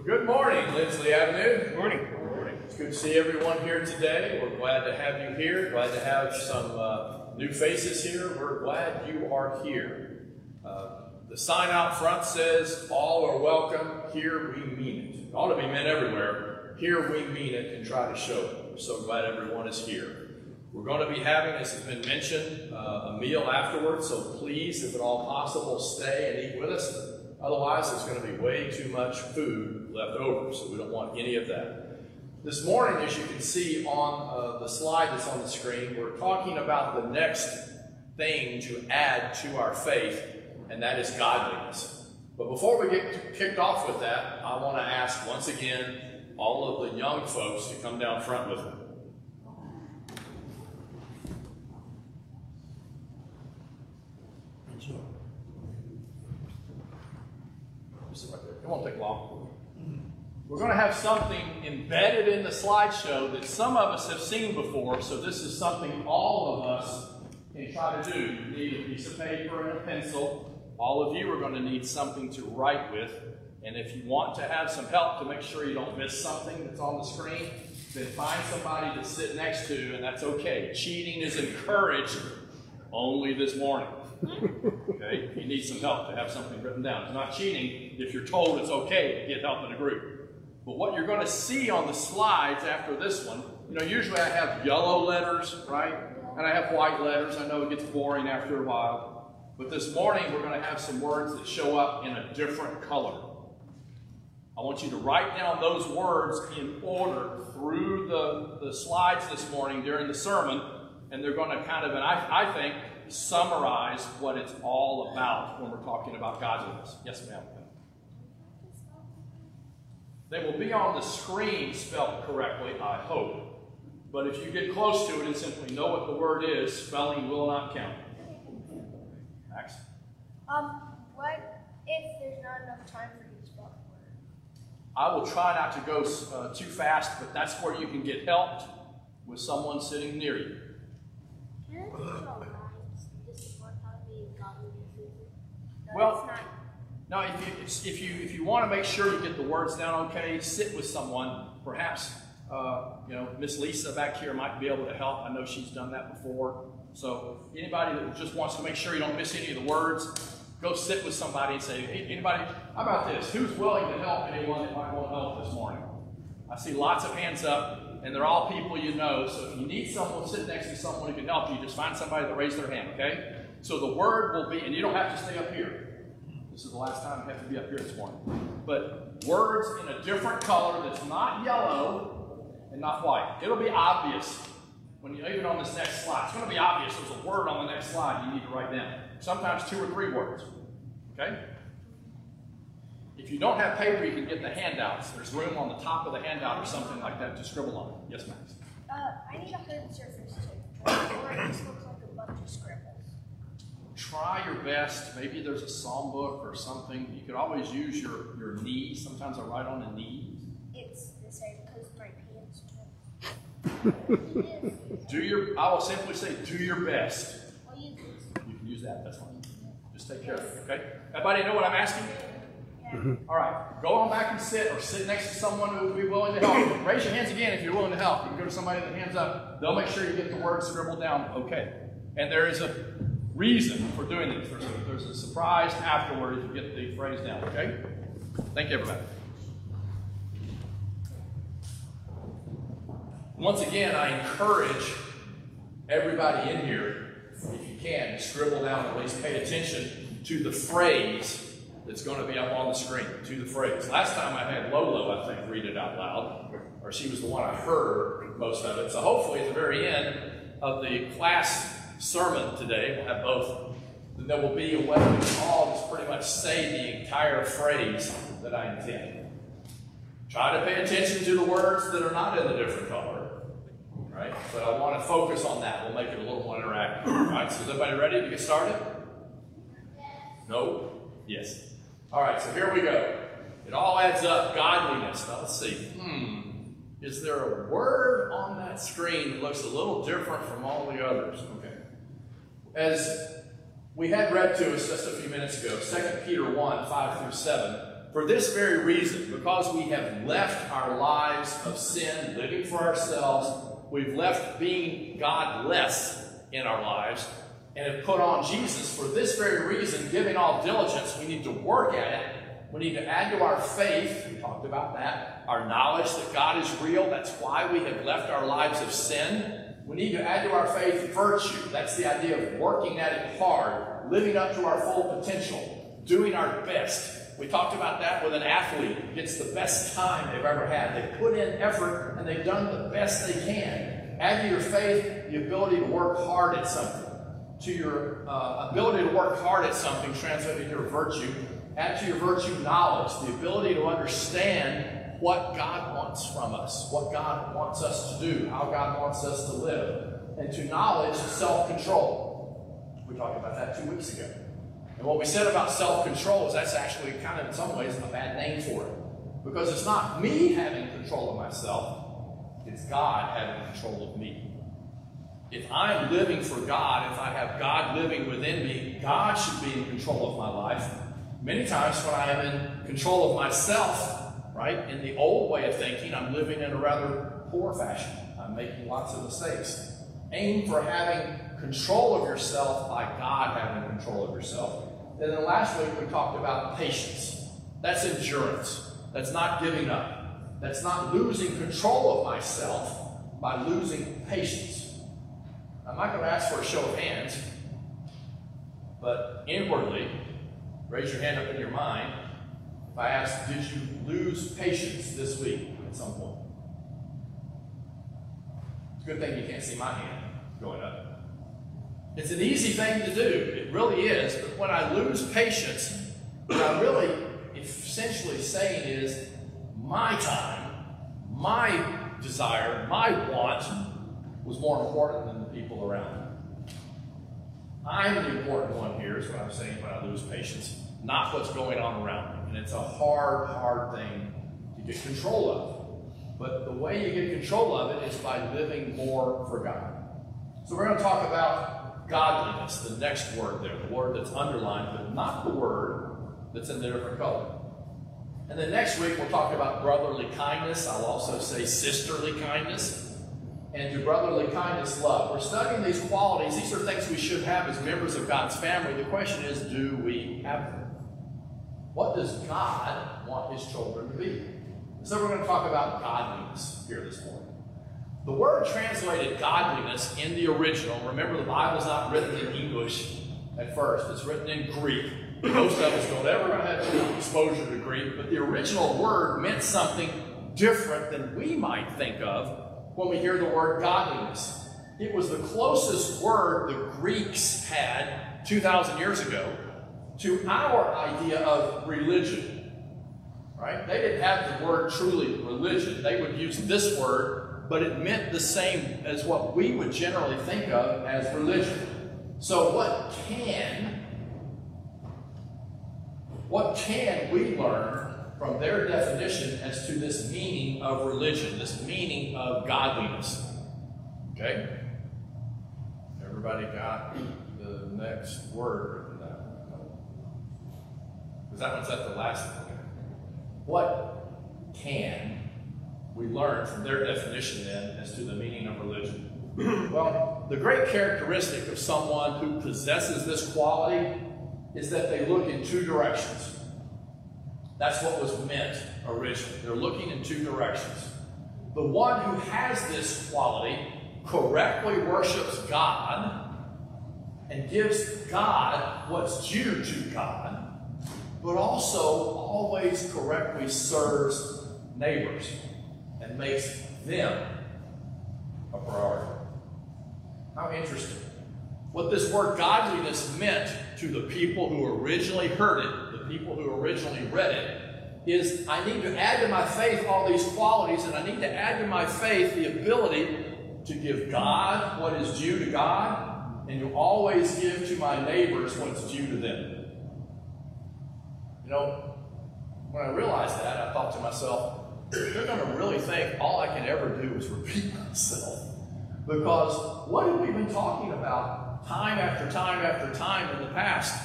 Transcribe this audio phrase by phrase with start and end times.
[0.00, 1.68] Well, good morning, Lindsley Avenue.
[1.68, 2.00] Good morning.
[2.64, 4.40] It's good to see everyone here today.
[4.42, 5.70] We're glad to have you here.
[5.70, 8.34] Glad to have some uh, new faces here.
[8.38, 10.28] We're glad you are here.
[10.64, 14.10] Uh, the sign out front says, All are welcome.
[14.14, 15.14] Here we mean it.
[15.16, 16.76] It ought to be meant everywhere.
[16.78, 18.70] Here we mean it and try to show it.
[18.70, 20.30] We're so glad everyone is here.
[20.72, 24.82] We're going to be having, as has been mentioned, uh, a meal afterwards, so please,
[24.82, 27.19] if at all possible, stay and eat with us.
[27.42, 31.18] Otherwise, there's going to be way too much food left over, so we don't want
[31.18, 32.00] any of that.
[32.44, 36.18] This morning, as you can see on uh, the slide that's on the screen, we're
[36.18, 37.48] talking about the next
[38.16, 40.22] thing to add to our faith,
[40.68, 42.08] and that is godliness.
[42.36, 46.84] But before we get kicked off with that, I want to ask once again all
[46.84, 48.80] of the young folks to come down front with me
[58.30, 58.54] right there.
[58.54, 59.48] It won't take long.
[60.48, 64.54] We're going to have something embedded in the slideshow that some of us have seen
[64.56, 67.06] before, so this is something all of us
[67.54, 68.18] can try to do.
[68.18, 70.74] You need a piece of paper and a pencil.
[70.76, 73.12] All of you are going to need something to write with.
[73.62, 76.66] And if you want to have some help to make sure you don't miss something
[76.66, 77.50] that's on the screen,
[77.94, 80.72] then find somebody to sit next to, and that's okay.
[80.74, 82.18] Cheating is encouraged
[82.92, 83.88] only this morning.
[85.12, 87.04] You need some help to have something written down.
[87.04, 90.30] It's not cheating if you're told it's okay to get help in a group.
[90.64, 94.20] But what you're going to see on the slides after this one, you know, usually
[94.20, 95.94] I have yellow letters, right?
[96.36, 97.36] And I have white letters.
[97.36, 99.54] I know it gets boring after a while.
[99.58, 102.80] But this morning we're going to have some words that show up in a different
[102.82, 103.30] color.
[104.56, 109.50] I want you to write down those words in order through the, the slides this
[109.50, 110.60] morning during the sermon,
[111.10, 112.74] and they're going to kind of, and I, I think,
[113.12, 116.96] summarize what it's all about when we're talking about godliness.
[117.04, 117.42] Yes, ma'am.
[120.30, 123.50] They will be on the screen spelled correctly, I hope.
[124.12, 127.28] But if you get close to it and simply know what the word is, spelling
[127.28, 127.96] will not count.
[129.48, 129.74] Max?
[130.48, 130.82] Um,
[131.14, 134.12] what if there's not enough time for you to spell the word?
[134.96, 138.24] I will try not to go uh, too fast, but that's where you can get
[138.24, 138.64] helped
[139.26, 140.56] with someone sitting near you.
[141.70, 145.30] Can I teach all lines this is what how to be godly and truthful?
[145.86, 146.30] No, Well-.
[147.10, 149.76] Now, if you, if you, if you want to make sure you get the words
[149.76, 151.48] down okay, sit with someone.
[151.64, 152.12] Perhaps,
[152.50, 155.26] uh, you know, Miss Lisa back here might be able to help.
[155.26, 156.72] I know she's done that before.
[156.94, 160.38] So anybody that just wants to make sure you don't miss any of the words,
[160.62, 162.44] go sit with somebody and say, hey, anybody,
[162.76, 163.32] how about this?
[163.32, 165.82] Who's willing to help anyone that might want help this morning?
[166.50, 169.28] I see lots of hands up, and they're all people you know.
[169.28, 171.60] So if you need someone, sit next to someone who can help you.
[171.60, 173.36] Just find somebody that raised their hand, okay?
[173.62, 175.88] So the word will be, and you don't have to stay up here.
[176.60, 178.20] This is the last time I have to be up here this morning.
[178.66, 183.38] But words in a different color that's not yellow and not white.
[183.42, 184.46] It'll be obvious
[185.00, 186.24] when you even on this next slide.
[186.26, 188.50] It's going to be obvious there's a word on the next slide you need to
[188.50, 188.92] write down.
[189.20, 190.44] Sometimes two or three words.
[191.18, 191.38] Okay?
[193.16, 195.12] If you don't have paper, you can get the handouts.
[195.12, 198.02] There's room on the top of the handout or something like that to scribble on.
[198.10, 198.52] Yes, Max.
[198.90, 200.92] Uh, I need a hard surface too.
[201.24, 202.79] Or it just looks like a bunch of scribbles.
[204.10, 205.16] Try your best.
[205.16, 207.06] Maybe there's a psalm book or something.
[207.14, 208.94] You could always use your, your knee.
[208.94, 210.36] Sometimes I write on a knee.
[210.74, 212.62] It's the same because my pants
[215.10, 217.36] Do your, I will simply say, do your best.
[217.70, 218.44] I'll use this.
[218.48, 219.40] You can use that, that's fine.
[219.94, 220.82] Just take care of it, okay?
[221.14, 222.06] Everybody know what I'm asking?
[222.82, 223.14] Yeah.
[223.28, 226.08] All right, go on back and sit or sit next to someone who would be
[226.08, 226.84] willing to help.
[226.84, 228.24] Raise your hands again if you're willing to help.
[228.24, 229.60] You can go to somebody that hands up.
[229.60, 231.72] They'll make sure you get the words scribbled down, okay?
[232.16, 232.68] And there is a
[233.40, 234.50] reason for doing this.
[234.50, 237.82] There's a, there's a surprise afterward if you get the phrase down, okay?
[238.54, 239.00] Thank you, everybody.
[243.38, 244.92] Once again, I encourage
[245.88, 251.56] everybody in here, if you can, scribble down, at least pay attention to the phrase
[251.86, 253.88] that's going to be up on the screen, to the phrase.
[253.88, 257.26] Last time I had Lolo, I think, read it out loud, or she was the
[257.26, 258.92] one I heard most of it.
[258.92, 260.14] So hopefully at the very end
[260.60, 263.76] of the class sermon today, we'll have both,
[264.16, 268.14] there will be a way we can all just pretty much say the entire phrase
[268.42, 269.30] that I intend.
[270.28, 273.42] Try to pay attention to the words that are not in the different color.
[274.10, 274.32] Right?
[274.52, 275.84] But I want to focus on that.
[275.84, 277.08] We'll make it a little more interactive.
[277.08, 277.50] All right?
[277.50, 278.76] So is everybody ready to get started?
[280.48, 280.92] No?
[281.26, 281.70] Yes.
[282.12, 283.16] All right, so here we go.
[283.66, 284.54] It all adds up.
[284.54, 285.26] Godliness.
[285.26, 285.74] Now let's see.
[285.74, 286.40] Hmm.
[287.00, 291.04] Is there a word on that screen that looks a little different from all the
[291.04, 291.40] others?
[291.58, 291.69] Okay.
[292.74, 293.34] As
[293.96, 297.32] we had read to us just a few minutes ago, 2 Peter 1 5 through
[297.32, 297.80] 7
[298.12, 303.48] For this very reason, because we have left our lives of sin, living for ourselves,
[303.90, 307.28] we've left being godless in our lives,
[307.74, 308.96] and have put on Jesus.
[308.96, 312.36] For this very reason, giving all diligence, we need to work at it.
[312.72, 316.62] We need to add to our faith, we talked about that, our knowledge that God
[316.62, 317.10] is real.
[317.10, 319.59] That's why we have left our lives of sin.
[319.90, 321.68] We need to add to our faith virtue.
[321.72, 326.32] That's the idea of working at it hard, living up to our full potential, doing
[326.32, 327.36] our best.
[327.40, 330.94] We talked about that with an athlete gets the best time they've ever had.
[330.94, 334.16] They put in effort and they've done the best they can.
[334.20, 337.10] Add to your faith the ability to work hard at something.
[337.62, 341.34] To your uh, ability to work hard at something, translated your virtue.
[341.76, 347.12] Add to your virtue knowledge, the ability to understand what God wants from us, what
[347.12, 350.06] God wants us to do, how God wants us to live.
[350.38, 353.04] And to knowledge, self control.
[353.06, 354.26] We talked about that two weeks ago.
[354.96, 357.96] And what we said about self control is that's actually kind of, in some ways,
[357.98, 359.44] a bad name for it.
[359.44, 364.50] Because it's not me having control of myself, it's God having control of me.
[365.50, 369.78] If I'm living for God, if I have God living within me, God should be
[369.78, 370.90] in control of my life.
[371.42, 374.19] Many times when I am in control of myself,
[374.60, 378.12] right, in the old way of thinking, I'm living in a rather poor fashion.
[378.38, 380.02] I'm making lots of mistakes.
[380.32, 384.84] Aim for having control of yourself by God having control of yourself.
[385.18, 387.48] And then last week we talked about patience.
[387.80, 388.92] That's endurance.
[389.14, 390.60] That's not giving up.
[390.60, 394.92] That's not losing control of myself by losing patience.
[395.88, 397.42] I'm not going to ask for a show of hands,
[399.00, 400.06] but inwardly,
[400.90, 402.19] raise your hand up in your mind.
[402.92, 406.38] If I ask, did you lose patience this week at some point?
[408.96, 410.24] It's a good thing you can't see my hand
[410.60, 411.06] going up.
[412.16, 413.22] It's an easy thing to do.
[413.22, 414.34] It really is.
[414.34, 415.96] But when I lose patience,
[416.46, 417.10] what I'm really
[417.56, 419.28] essentially saying is
[419.82, 420.84] my time,
[421.30, 421.82] my
[422.20, 423.64] desire, my want
[424.44, 426.74] was more important than the people around me.
[427.88, 431.52] I'm the important one here, is what I'm saying when I lose patience, not what's
[431.52, 432.29] going on around me.
[432.50, 434.34] And it's a hard, hard thing
[434.76, 436.38] to get control of.
[436.40, 439.94] But the way you get control of it is by living more for God.
[440.66, 444.98] So we're going to talk about godliness, the next word there, the word that's underlined,
[444.98, 447.46] but not the word that's in the different color.
[448.48, 450.88] And then next week we'll talk about brotherly kindness.
[450.88, 453.16] I'll also say sisterly kindness.
[453.74, 455.30] And to brotherly kindness, love.
[455.30, 456.56] We're studying these qualities.
[456.56, 459.00] These are things we should have as members of God's family.
[459.00, 460.89] The question is, do we have them?
[462.00, 464.42] What does God want his children to be?
[465.02, 467.52] So we're going to talk about godliness here this morning.
[468.24, 473.18] The word translated godliness in the original, remember the Bible's not written in English
[473.58, 475.12] at first, it's written in Greek.
[475.42, 480.08] Most of us don't ever have exposure to Greek, but the original word meant something
[480.54, 484.70] different than we might think of when we hear the word godliness.
[484.98, 489.54] It was the closest word the Greeks had 2,000 years ago
[490.20, 492.72] to our idea of religion.
[493.58, 493.86] Right?
[493.86, 496.02] They didn't have the word truly religion.
[496.02, 497.40] They would use this word
[497.70, 501.78] but it meant the same as what we would generally think of as religion.
[502.40, 504.04] So what can
[506.48, 512.34] what can we learn from their definition as to this meaning of religion, this meaning
[512.34, 513.40] of godliness?
[514.32, 514.68] Okay?
[516.24, 517.16] Everybody got
[517.60, 519.09] the next word
[521.60, 522.78] that one's at the last one.
[523.66, 525.50] What can
[526.14, 529.30] we learn from their definition then as to the meaning of religion?
[529.92, 534.20] well, the great characteristic of someone who possesses this quality
[534.74, 536.58] is that they look in two directions.
[537.78, 539.58] That's what was meant originally.
[539.62, 541.08] They're looking in two directions.
[541.74, 543.78] The one who has this quality
[544.26, 546.50] correctly worships God
[547.50, 550.59] and gives God what's due to God,
[551.42, 554.66] but also always correctly serves
[554.96, 555.50] neighbors
[556.20, 557.46] and makes them
[558.74, 559.32] a priority.
[560.54, 561.16] How interesting.
[561.92, 566.70] What this word godliness meant to the people who originally heard it, the people who
[566.74, 567.80] originally read it,
[568.26, 571.52] is I need to add to my faith all these qualities, and I need to
[571.52, 573.36] add to my faith the ability
[573.86, 578.76] to give God what is due to God, and to always give to my neighbors
[578.76, 579.79] what's due to them.
[581.70, 582.16] You know,
[582.90, 586.66] when I realized that, I thought to myself, they're going to really think all I
[586.66, 588.58] can ever do is repeat myself.
[589.24, 594.20] Because what have we been talking about time after time after time in the past?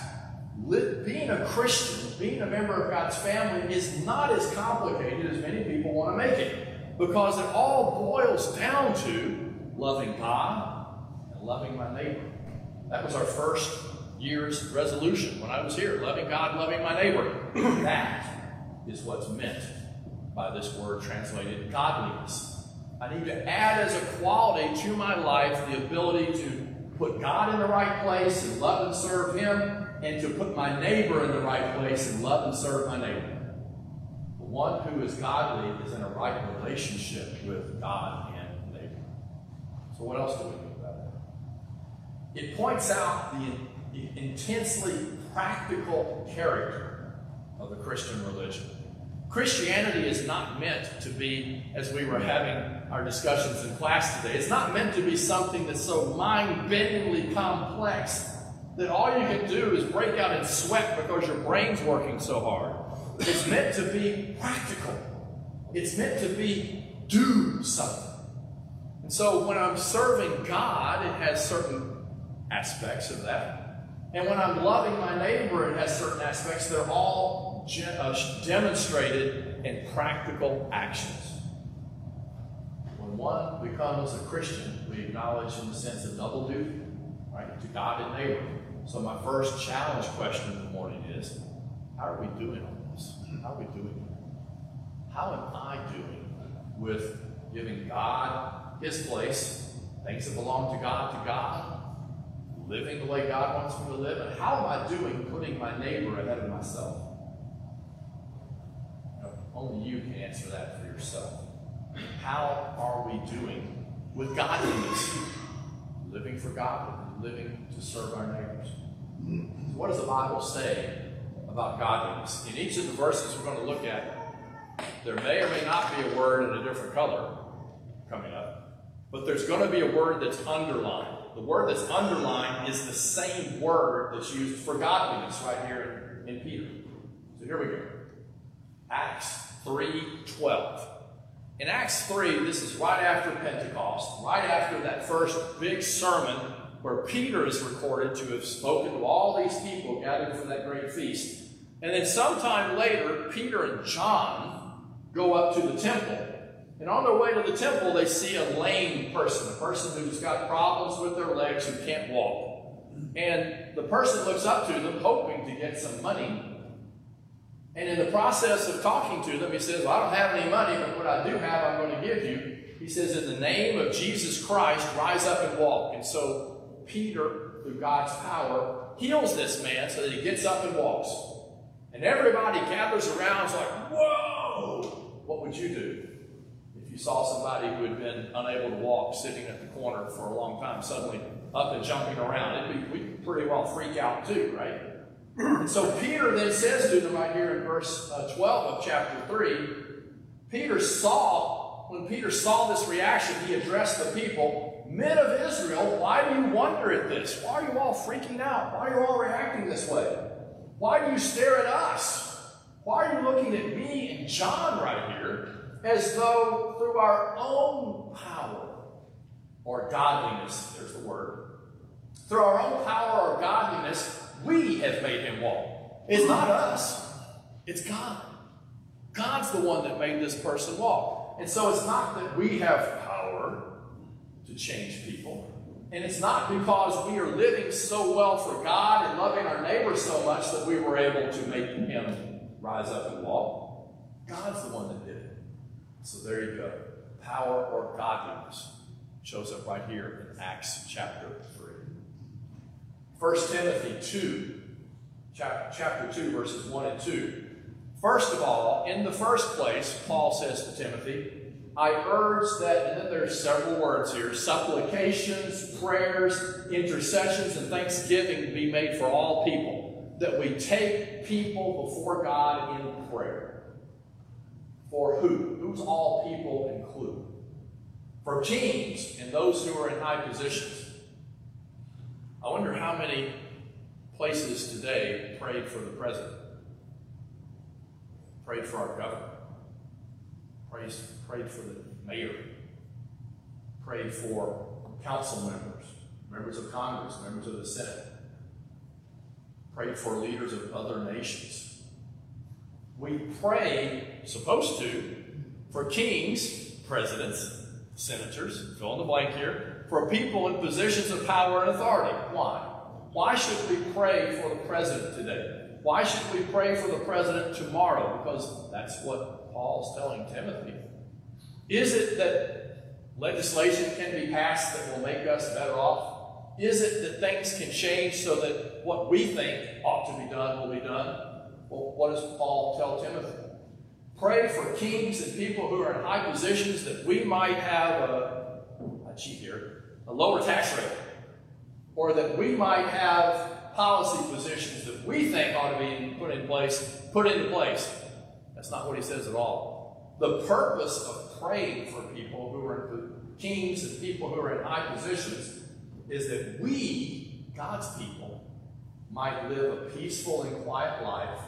[1.05, 5.65] being a Christian, being a member of God's family, is not as complicated as many
[5.65, 6.97] people want to make it.
[6.97, 10.87] Because it all boils down to loving God
[11.35, 12.25] and loving my neighbor.
[12.89, 17.51] That was our first year's resolution when I was here loving God, loving my neighbor.
[17.83, 18.25] that
[18.87, 19.63] is what's meant
[20.35, 22.67] by this word translated godliness.
[23.01, 26.67] I need to add as a quality to my life the ability to
[26.97, 30.79] put God in the right place and love and serve Him, and to put my
[30.79, 33.53] neighbor in the right place and love and serve my neighbor.
[34.39, 39.03] The one who is godly is in a right relationship with God and neighbor.
[39.97, 40.95] So, what else do we do about
[42.35, 42.41] that?
[42.41, 43.74] It points out the
[44.15, 47.13] intensely practical character
[47.59, 48.63] of the Christian religion.
[49.29, 54.35] Christianity is not meant to be, as we were having our discussions in class today,
[54.35, 58.31] it's not meant to be something that's so mind bendingly complex
[58.77, 62.39] that all you can do is break out in sweat because your brain's working so
[62.39, 62.75] hard.
[63.19, 64.93] It's meant to be practical,
[65.73, 68.03] it's meant to be do something.
[69.03, 72.05] And so when I'm serving God, it has certain
[72.51, 73.54] aspects of that.
[74.15, 76.69] And when I'm loving my neighbor, it has certain aspects.
[76.69, 77.67] They're all
[77.99, 81.33] uh, demonstrated in practical actions.
[82.97, 86.79] When one becomes a Christian, we acknowledge in the sense of double duty,
[87.33, 88.41] right, to God and neighbor.
[88.85, 91.37] So my first challenge question in the morning is,
[91.99, 93.15] how are we doing on this?
[93.43, 94.07] How are we doing?
[95.13, 96.33] How am I doing
[96.77, 97.17] with
[97.53, 99.73] giving God His place,
[100.05, 101.74] things that belong to God to God,
[102.67, 105.77] living the way God wants me to live, and how am I doing putting my
[105.77, 106.97] neighbor ahead of myself?
[109.53, 111.31] Only you can answer that for yourself.
[112.21, 115.17] How are we doing with godliness?
[116.09, 118.67] Living for God, living to serve our neighbors.
[119.73, 121.13] What does the Bible say
[121.47, 122.45] about godliness?
[122.49, 124.35] In each of the verses we're going to look at,
[125.05, 127.37] there may or may not be a word in a different color
[128.09, 131.14] coming up, but there's going to be a word that's underlined.
[131.35, 136.35] The word that's underlined is the same word that's used for godliness right here in,
[136.35, 136.65] in Peter.
[137.37, 137.81] So here we go.
[138.89, 140.87] Acts 3.12.
[141.59, 146.37] In Acts 3, this is right after Pentecost, right after that first big sermon
[146.81, 150.91] where Peter is recorded to have spoken to all these people gathered for that great
[150.91, 151.43] feast.
[151.81, 156.34] And then sometime later, Peter and John go up to the temple.
[156.79, 160.19] And on their way to the temple, they see a lame person, a person who's
[160.19, 162.83] got problems with their legs, who can't walk.
[163.15, 166.55] And the person looks up to them, hoping to get some money
[167.75, 170.49] and in the process of talking to them, he says, well, I don't have any
[170.49, 172.57] money, but what I do have, I'm going to give you.
[172.79, 175.93] He says, in the name of Jesus Christ, rise up and walk.
[175.93, 180.75] And so Peter, through God's power, heals this man so that he gets up and
[180.77, 181.09] walks.
[181.93, 185.21] And everybody gathers around is like, whoa!
[185.25, 186.07] What would you do
[186.95, 190.33] you saw somebody who had been unable to walk sitting at the corner for a
[190.33, 191.19] long time suddenly
[191.53, 192.69] up and jumping around?
[192.69, 195.67] It'd be, we'd pretty well freak out too, right?
[195.67, 199.67] So Peter then says to them right here in verse uh, 12 of chapter 3,
[200.49, 206.29] Peter saw, when Peter saw this reaction, he addressed the people, Men of Israel, why
[206.29, 207.41] do you wonder at this?
[207.43, 208.73] Why are you all freaking out?
[208.73, 210.15] Why are you all reacting this way?
[210.77, 212.53] Why do you stare at us?
[212.85, 218.15] Why are you looking at me and John right here as though through our own
[218.15, 218.75] power
[219.63, 221.59] or godliness, there's the word,
[222.27, 226.05] through our own power or godliness, we have made him walk.
[226.09, 227.13] It's not us,
[227.67, 228.21] it's God.
[229.13, 231.37] God's the one that made this person walk.
[231.39, 233.63] And so it's not that we have power
[234.47, 235.51] to change people.
[235.91, 239.95] And it's not because we are living so well for God and loving our neighbor
[239.95, 243.87] so much that we were able to make him rise up and walk.
[244.27, 245.24] God's the one that did it.
[246.05, 246.71] So there you go.
[247.23, 248.73] Power or godliness
[249.23, 251.71] shows up right here in Acts chapter 3.
[253.17, 254.61] 1 Timothy 2,
[255.33, 257.45] chapter 2, verses 1 and 2.
[257.99, 261.41] First of all, in the first place, Paul says to Timothy,
[261.75, 268.71] I urge that, and then there's several words here supplications, prayers, intercessions, and thanksgiving be
[268.71, 273.44] made for all people, that we take people before God in prayer.
[274.89, 275.57] For who?
[275.59, 277.25] Who's all people include?
[278.23, 280.85] For kings and those who are in high positions
[282.45, 283.33] I wonder how many
[284.15, 286.35] places today prayed for the president,
[288.45, 289.31] prayed for our governor,
[290.69, 290.93] prayed,
[291.27, 292.35] prayed for the mayor,
[293.83, 294.67] prayed for
[295.03, 295.85] council members,
[296.29, 298.05] members of Congress, members of the Senate,
[299.75, 301.74] prayed for leaders of other nations.
[302.97, 305.15] We pray, supposed to,
[305.71, 311.61] for kings, presidents, senators, fill in the blank here, for people in positions of power
[311.61, 312.15] and authority.
[312.31, 312.71] Why?
[313.11, 315.77] Why should we pray for the president today?
[315.83, 318.17] Why should we pray for the president tomorrow?
[318.17, 320.73] Because that's what Paul's telling Timothy.
[321.69, 326.59] Is it that legislation can be passed that will make us better off?
[326.59, 330.61] Is it that things can change so that what we think ought to be done
[330.61, 331.34] will be done?
[331.69, 333.33] Well, what does Paul tell Timothy?
[334.17, 338.63] Pray for kings and people who are in high positions that we might have a,
[339.17, 340.91] cheat here, a lower tax rate.
[341.95, 346.47] Or that we might have policy positions that we think ought to be put in
[346.47, 347.93] place, put into place.
[348.55, 350.15] That's not what he says at all.
[350.19, 354.93] The purpose of praying for people who are kings and people who are in high
[354.95, 355.63] positions
[356.09, 358.45] is that we, God's people,
[359.11, 361.39] might live a peaceful and quiet life,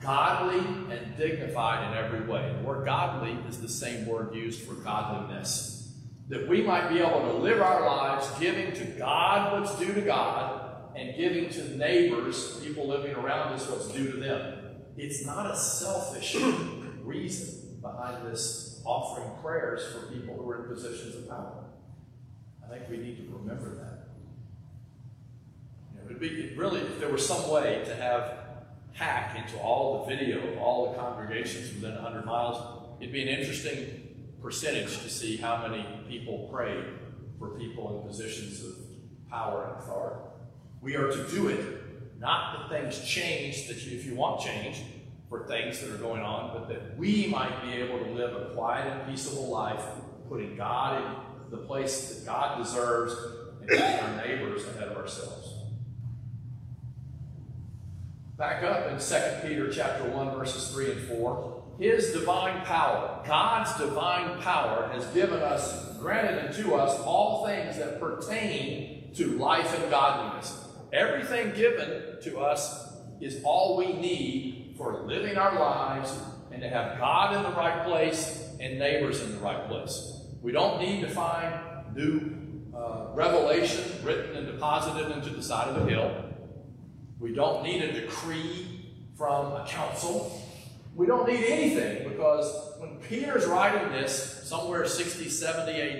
[0.00, 0.58] godly
[0.94, 2.54] and dignified in every way.
[2.56, 5.92] The word godly is the same word used for godliness.
[6.28, 10.02] That we might be able to live our lives giving to God what's due to
[10.02, 14.58] God and giving to neighbors, people living around us, what's due to them.
[14.96, 16.36] It's not a selfish
[17.02, 21.64] reason behind this offering prayers for people who are in positions of power.
[22.64, 24.08] I think we need to remember that.
[25.92, 28.47] You know, it'd be really, if there was some way to have
[28.92, 33.28] hack into all the video of all the congregations within 100 miles, it'd be an
[33.28, 36.84] interesting percentage to see how many people pray
[37.38, 38.74] for people in positions of
[39.30, 40.20] power and authority.
[40.80, 44.82] We are to do it, not that things change, that you, if you want change
[45.28, 48.54] for things that are going on, but that we might be able to live a
[48.54, 49.82] quiet and peaceable life,
[50.28, 51.02] putting God
[51.44, 53.14] in the place that God deserves
[53.60, 55.47] and putting our neighbors ahead of ourselves.
[58.38, 61.64] Back up in 2 Peter chapter 1, verses 3 and 4.
[61.80, 68.00] His divine power, God's divine power, has given us, granted unto us, all things that
[68.00, 75.36] pertain to life and godliness Everything given to us is all we need for living
[75.36, 76.16] our lives
[76.50, 80.22] and to have God in the right place and neighbors in the right place.
[80.40, 82.32] We don't need to find new
[82.74, 86.24] uh, revelation written and deposited into the side of the hill.
[87.20, 90.40] We don't need a decree from a council.
[90.94, 95.98] We don't need anything because when Peter's writing this, somewhere 60, 70 AD,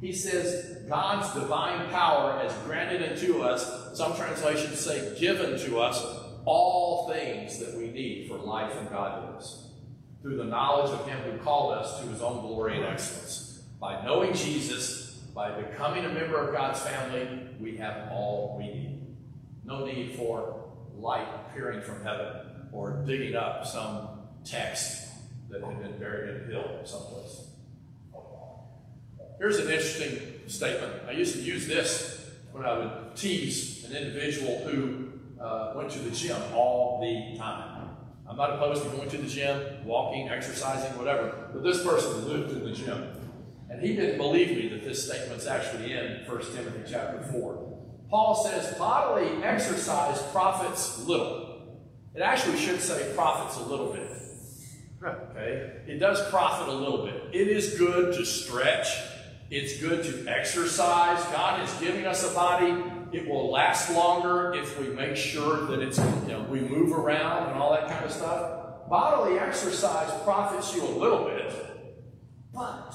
[0.00, 6.04] he says, God's divine power has granted unto us, some translations say given to us,
[6.44, 9.68] all things that we need for life and godliness
[10.22, 13.62] through the knowledge of Him who called us to His own glory and excellence.
[13.80, 18.91] By knowing Jesus, by becoming a member of God's family, we have all we need.
[19.64, 20.64] No need for
[20.96, 24.08] light appearing from heaven or digging up some
[24.44, 25.08] text
[25.50, 27.48] that had been buried in a hill someplace.
[29.38, 30.92] Here's an interesting statement.
[31.08, 35.98] I used to use this when I would tease an individual who uh, went to
[35.98, 37.88] the gym all the time.
[38.28, 42.52] I'm not opposed to going to the gym, walking, exercising, whatever, but this person lived
[42.52, 43.04] in the gym.
[43.68, 47.71] And he didn't believe me that this statement's actually in 1 Timothy chapter 4.
[48.12, 51.80] Paul says bodily exercise profits little.
[52.14, 54.08] It actually should say profits a little bit.
[55.04, 55.80] Okay?
[55.88, 57.20] It does profit a little bit.
[57.32, 58.86] It is good to stretch
[59.52, 61.22] it's good to exercise.
[61.24, 62.82] God is giving us a body.
[63.12, 67.50] It will last longer if we make sure that it's, you know, we move around
[67.50, 68.88] and all that kind of stuff.
[68.88, 71.52] Bodily exercise profits you a little bit,
[72.54, 72.94] but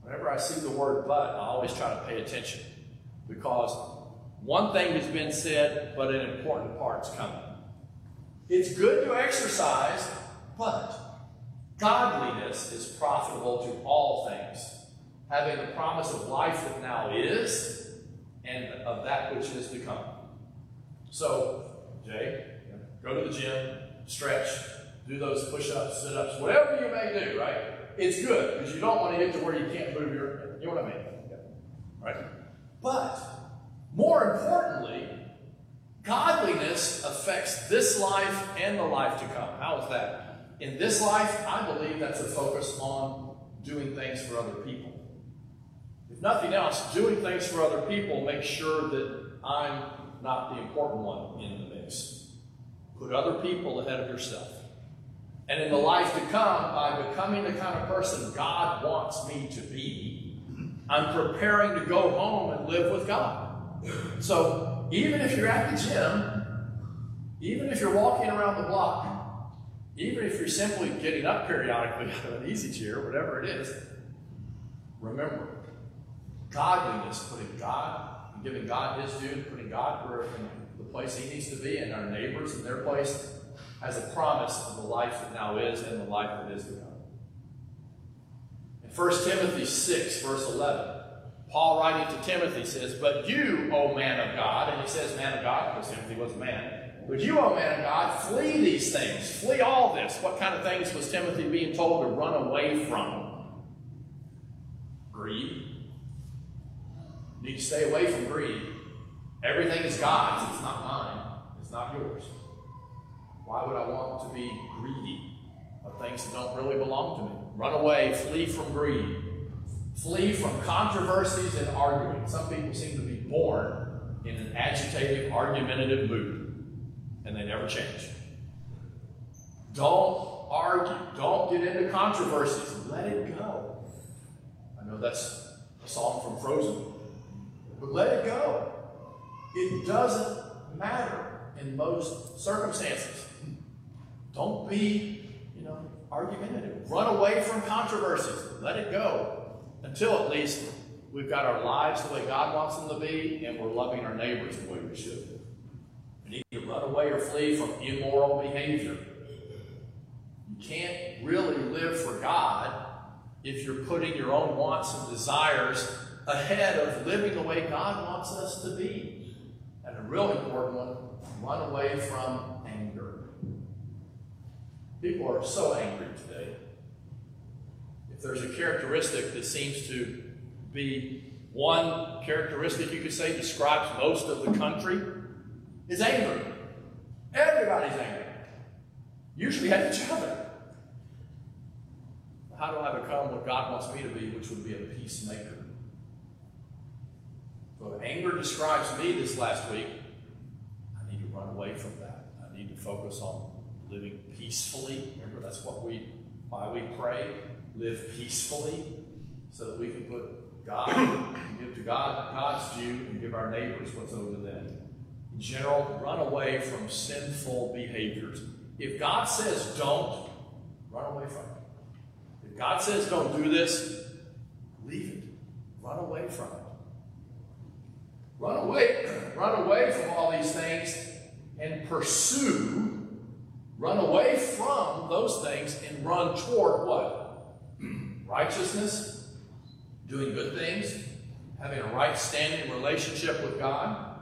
[0.00, 2.62] whenever I see the word but, I always try to pay attention
[3.28, 3.72] because
[4.44, 7.42] one thing has been said, but an important part's coming.
[8.48, 10.10] It's good to exercise,
[10.58, 10.94] but
[11.78, 14.82] godliness is profitable to all things
[15.32, 17.90] having the promise of life that now is
[18.44, 20.04] and of that which is to come.
[21.10, 21.64] So,
[22.04, 22.44] Jay,
[23.02, 24.48] go to the gym, stretch,
[25.08, 27.56] do those push ups, sit ups, whatever you may do, right?
[27.96, 30.66] It's good because you don't want to get to where you can't move your, you
[30.66, 31.06] know what I mean?
[32.00, 32.16] Right?
[32.82, 33.31] But
[33.94, 35.08] more importantly,
[36.02, 39.48] godliness affects this life and the life to come.
[39.60, 40.48] How is that?
[40.60, 44.92] In this life, I believe that's a focus on doing things for other people
[46.10, 49.82] If nothing else, doing things for other people makes sure that I'm
[50.22, 52.26] not the important one in the mix.
[52.98, 54.48] Put other people ahead of yourself.
[55.48, 59.48] And in the life to come, by becoming the kind of person God wants me
[59.52, 60.40] to be,
[60.88, 63.51] I'm preparing to go home and live with God.
[64.20, 66.42] So even if you're at the gym,
[67.42, 69.52] Even if you're walking around the block,
[69.96, 73.74] even if you're simply getting up periodically out of an easy chair, whatever it is,
[75.00, 75.48] remember
[76.50, 80.24] godliness, putting God, giving God his due, putting God where
[80.78, 83.34] the place he needs to be, and our neighbors in their place,
[83.80, 86.70] has a promise of the life that now is and the life that is to
[86.74, 86.92] come.
[88.84, 90.91] In 1 Timothy 6, verse 11,
[91.52, 95.36] Paul writing to Timothy says, But you, O man of God, and he says man
[95.36, 98.90] of God because Timothy was a man, but you, O man of God, flee these
[98.90, 99.40] things.
[99.40, 100.18] Flee all this.
[100.22, 103.44] What kind of things was Timothy being told to run away from?
[105.12, 105.66] Greed.
[107.42, 108.62] You need to stay away from greed.
[109.44, 112.22] Everything is God's, it's not mine, it's not yours.
[113.44, 115.36] Why would I want to be greedy
[115.84, 117.40] of things that don't really belong to me?
[117.56, 119.21] Run away, flee from greed.
[119.96, 122.26] Flee from controversies and arguing.
[122.26, 126.82] Some people seem to be born in an agitative, argumentative mood,
[127.24, 128.08] and they never change.
[129.74, 130.96] Don't argue.
[131.16, 132.86] Don't get into controversies.
[132.90, 133.84] Let it go.
[134.80, 135.48] I know that's
[135.84, 136.92] a song from Frozen,
[137.80, 138.72] but let it go.
[139.54, 143.26] It doesn't matter in most circumstances.
[144.34, 145.78] Don't be, you know,
[146.10, 146.90] argumentative.
[146.90, 148.60] Run away from controversies.
[148.60, 149.41] Let it go.
[149.82, 150.62] Until at least
[151.12, 154.14] we've got our lives the way God wants them to be, and we're loving our
[154.14, 155.40] neighbors the way we should.
[156.24, 158.96] We need to run away or flee from immoral behavior.
[160.48, 162.86] You can't really live for God
[163.44, 165.90] if you're putting your own wants and desires
[166.26, 169.34] ahead of living the way God wants us to be.
[169.84, 170.96] And a real important one
[171.42, 173.24] run away from anger.
[175.00, 176.54] People are so angry today.
[178.22, 180.22] There's a characteristic that seems to
[180.72, 185.02] be one characteristic you could say describes most of the country,
[185.88, 186.40] is anger.
[187.34, 188.24] Everybody's angry.
[189.36, 190.46] Usually at each other.
[192.58, 195.64] How do I become what God wants me to be, which would be a peacemaker?
[197.80, 199.88] So anger describes me this last week.
[200.96, 202.26] I need to run away from that.
[202.40, 203.50] I need to focus on
[203.90, 205.12] living peacefully.
[205.16, 206.08] Remember, that's what we
[206.48, 207.26] why we pray.
[207.76, 208.84] Live peacefully
[209.50, 213.94] so that we can put God, give to God God's due and give our neighbors
[213.94, 214.78] what's owed to them.
[215.32, 218.42] In general, run away from sinful behaviors.
[218.78, 220.28] If God says don't,
[220.90, 222.50] run away from it.
[222.50, 224.04] If God says don't do this,
[224.84, 225.24] leave it.
[225.80, 226.62] Run away from it.
[228.38, 229.06] Run away,
[229.36, 230.96] run away from all these things
[231.58, 233.08] and pursue,
[233.78, 237.21] run away from those things and run toward what?
[238.26, 239.34] Righteousness,
[240.06, 240.94] doing good things,
[241.60, 244.16] having a right standing relationship with God.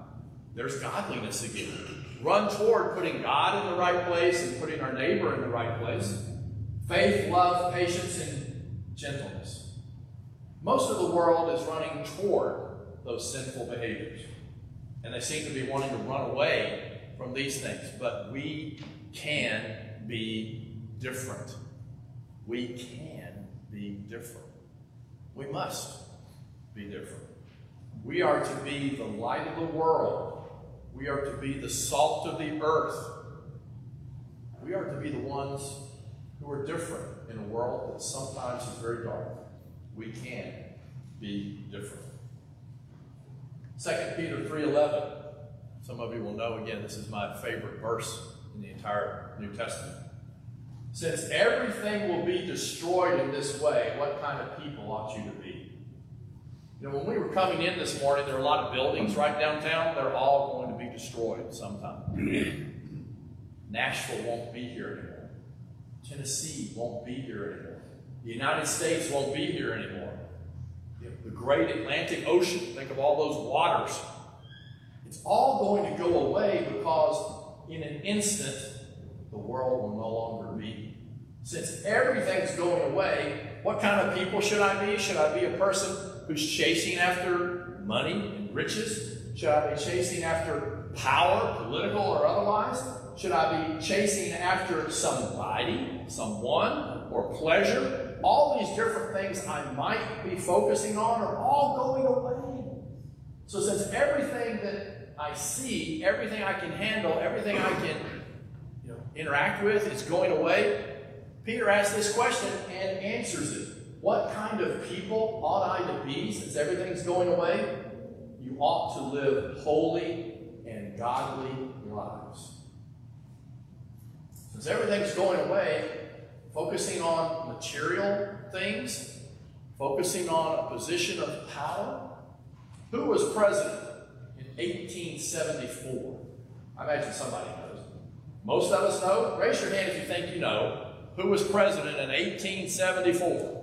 [0.54, 2.06] There's godliness again.
[2.22, 5.80] Run toward putting God in the right place and putting our neighbor in the right
[5.80, 6.22] place.
[6.86, 9.78] Faith, love, patience, and gentleness.
[10.62, 12.70] Most of the world is running toward
[13.04, 14.20] those sinful behaviors.
[15.02, 17.80] And they seem to be wanting to run away from these things.
[17.98, 18.80] But we
[19.14, 21.56] can be different.
[22.46, 23.29] We can
[23.70, 24.46] be different.
[25.35, 26.00] We must
[26.74, 27.24] be different.
[28.04, 30.48] We are to be the light of the world.
[30.94, 32.96] We are to be the salt of the earth.
[34.62, 35.62] We are to be the ones
[36.40, 39.28] who are different in a world that sometimes is very dark.
[39.94, 40.52] We can
[41.20, 42.04] be different.
[43.83, 45.20] 2 Peter 3.11.
[45.83, 49.52] Some of you will know, again, this is my favorite verse in the entire New
[49.54, 50.09] Testament.
[50.92, 55.37] Since everything will be destroyed in this way, what kind of people ought you to
[55.38, 55.72] be?
[56.81, 59.14] You know, when we were coming in this morning, there are a lot of buildings
[59.14, 59.94] right downtown.
[59.94, 62.66] They're all going to be destroyed sometime.
[63.70, 65.31] Nashville won't be here anymore.
[66.09, 67.83] Tennessee won't be here anymore.
[68.24, 70.18] The United States won't be here anymore.
[71.24, 73.98] The great Atlantic Ocean, think of all those waters.
[75.07, 78.57] It's all going to go away because in an instant,
[79.30, 80.96] the world will no longer be.
[81.42, 84.98] Since everything's going away, what kind of people should I be?
[84.98, 89.38] Should I be a person who's chasing after money and riches?
[89.38, 92.82] Should I be chasing after power, political or otherwise?
[93.16, 98.18] Should I be chasing after somebody, someone, or pleasure?
[98.22, 102.60] All these different things I might be focusing on are all going away.
[103.46, 107.96] So, since everything that I see, everything I can handle, everything I can
[109.14, 110.84] interact with is going away,
[111.44, 113.68] Peter asks this question and answers it.
[114.00, 117.84] What kind of people ought I to be since everything's going away?
[118.40, 120.34] You ought to live holy
[120.66, 122.52] and godly lives.
[124.52, 126.00] Since everything's going away,
[126.54, 129.18] focusing on material things,
[129.78, 132.10] focusing on a position of power.
[132.90, 133.82] Who was president
[134.38, 136.26] in 1874?
[136.78, 137.59] I imagine somebody.
[138.44, 139.37] Most of us know.
[139.38, 140.87] Raise your hand if you think you know.
[141.16, 143.61] Who was president in 1874?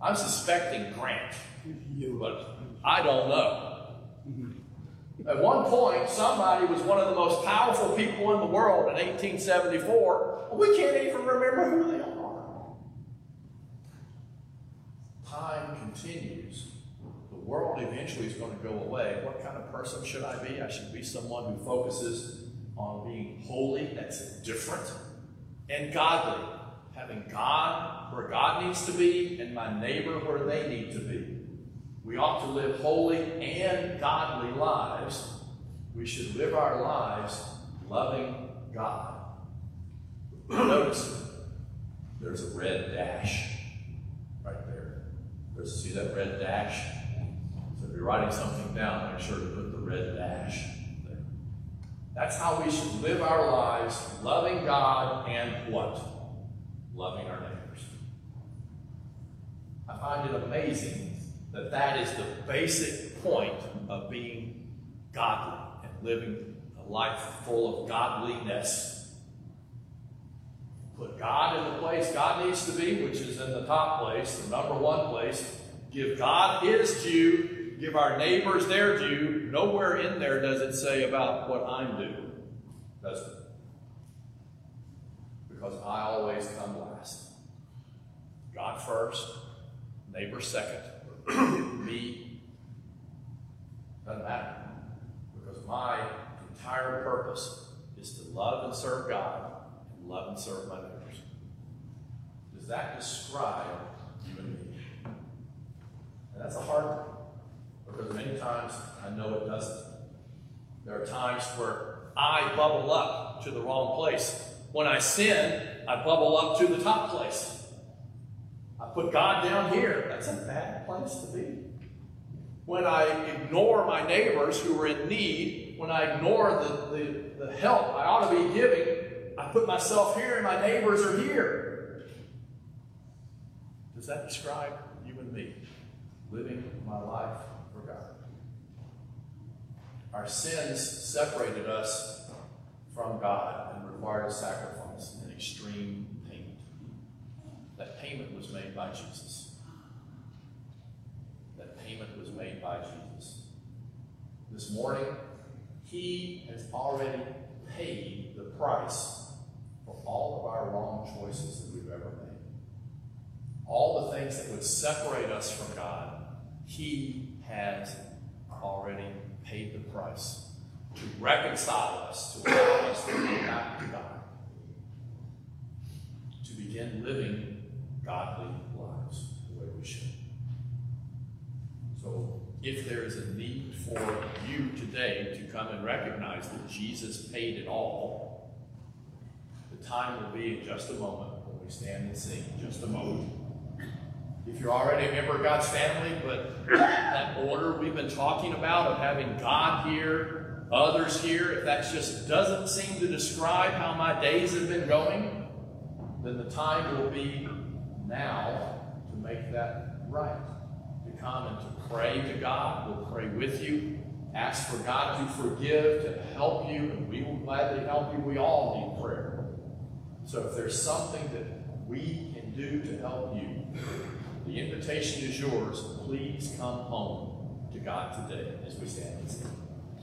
[0.00, 1.34] I'm suspecting Grant,
[2.18, 3.68] but I don't know.
[5.28, 9.06] At one point, somebody was one of the most powerful people in the world in
[9.06, 10.48] 1874.
[10.52, 12.74] We can't even remember who they are.
[15.24, 16.72] Time continues.
[17.44, 19.20] World eventually is going to go away.
[19.24, 20.60] What kind of person should I be?
[20.60, 24.90] I should be someone who focuses on being holy, that's different,
[25.68, 26.48] and godly.
[26.94, 31.38] Having God where God needs to be, and my neighbor where they need to be.
[32.04, 35.26] We ought to live holy and godly lives.
[35.94, 37.42] We should live our lives
[37.88, 39.14] loving God.
[40.48, 41.22] Notice
[42.20, 43.58] there's a red dash
[44.44, 45.02] right there.
[45.64, 47.01] See that red dash?
[48.02, 50.64] You're writing something down, make sure to put the red dash
[51.06, 51.18] there.
[52.16, 56.04] That's how we should live our lives, loving God and what?
[56.92, 57.84] Loving our neighbors.
[59.88, 61.16] I find it amazing
[61.52, 63.54] that that is the basic point
[63.88, 64.72] of being
[65.12, 69.14] godly and living a life full of godliness.
[70.96, 74.40] Put God in the place God needs to be, which is in the top place,
[74.40, 75.60] the number one place.
[75.92, 77.51] Give God his due,
[77.82, 79.48] give our neighbors their due.
[79.50, 82.30] Nowhere in there does it say about what I'm due,
[83.02, 83.34] does it?
[85.50, 87.32] Because I always come last.
[88.54, 89.26] God first,
[90.14, 90.80] neighbor second
[91.84, 92.40] me,
[94.06, 94.56] doesn't matter.
[95.34, 95.98] Because my
[96.52, 97.66] entire purpose
[98.00, 99.50] is to love and serve God
[99.98, 101.20] and love and serve my neighbors.
[102.56, 103.66] Does that describe
[104.28, 104.76] you and me?
[106.34, 107.21] And that's a hard one.
[107.92, 108.72] Because many times
[109.04, 109.92] I know it doesn't.
[110.84, 114.48] There are times where I bubble up to the wrong place.
[114.72, 117.64] When I sin, I bubble up to the top place.
[118.80, 120.06] I put God down here.
[120.08, 121.58] That's a bad place to be.
[122.64, 127.56] When I ignore my neighbors who are in need, when I ignore the, the, the
[127.56, 132.06] help I ought to be giving, I put myself here and my neighbors are here.
[133.96, 134.72] Does that describe
[135.06, 135.54] you and me?
[136.30, 137.38] Living my life.
[140.12, 142.30] Our sins separated us
[142.94, 146.58] from God and required a sacrifice and extreme payment.
[147.78, 149.54] that payment was made by Jesus.
[151.56, 153.46] That payment was made by Jesus.
[154.50, 155.06] This morning,
[155.84, 157.22] He has already
[157.74, 159.32] paid the price
[159.86, 162.38] for all of our wrong choices that we've ever made.
[163.66, 166.26] All the things that would separate us from God,
[166.66, 167.96] He has
[168.62, 169.06] already
[169.52, 170.46] paid the price
[170.94, 174.20] to reconcile us, to allow us to go back to God,
[176.46, 177.62] to begin living
[178.02, 180.14] godly lives the way we should.
[182.02, 187.26] So, if there is a need for you today to come and recognize that Jesus
[187.26, 188.54] paid it all,
[189.70, 192.44] the time will be in just a moment when we stand and sing.
[192.58, 193.41] Just a moment.
[194.46, 198.92] If you're already a member of God's family, but that order we've been talking about
[198.92, 204.20] of having God here, others here, if that just doesn't seem to describe how my
[204.20, 205.48] days have been going,
[206.24, 207.48] then the time will be
[208.08, 210.36] now to make that right.
[211.06, 212.88] To come and to pray to God.
[212.88, 214.00] We'll pray with you.
[214.34, 218.20] Ask for God to forgive, to help you, and we will gladly help you.
[218.20, 219.44] We all need prayer.
[220.24, 221.46] So if there's something that
[221.86, 223.66] we can do to help you,
[224.46, 225.84] the invitation is yours.
[226.04, 229.61] Please come home to God today as we stand.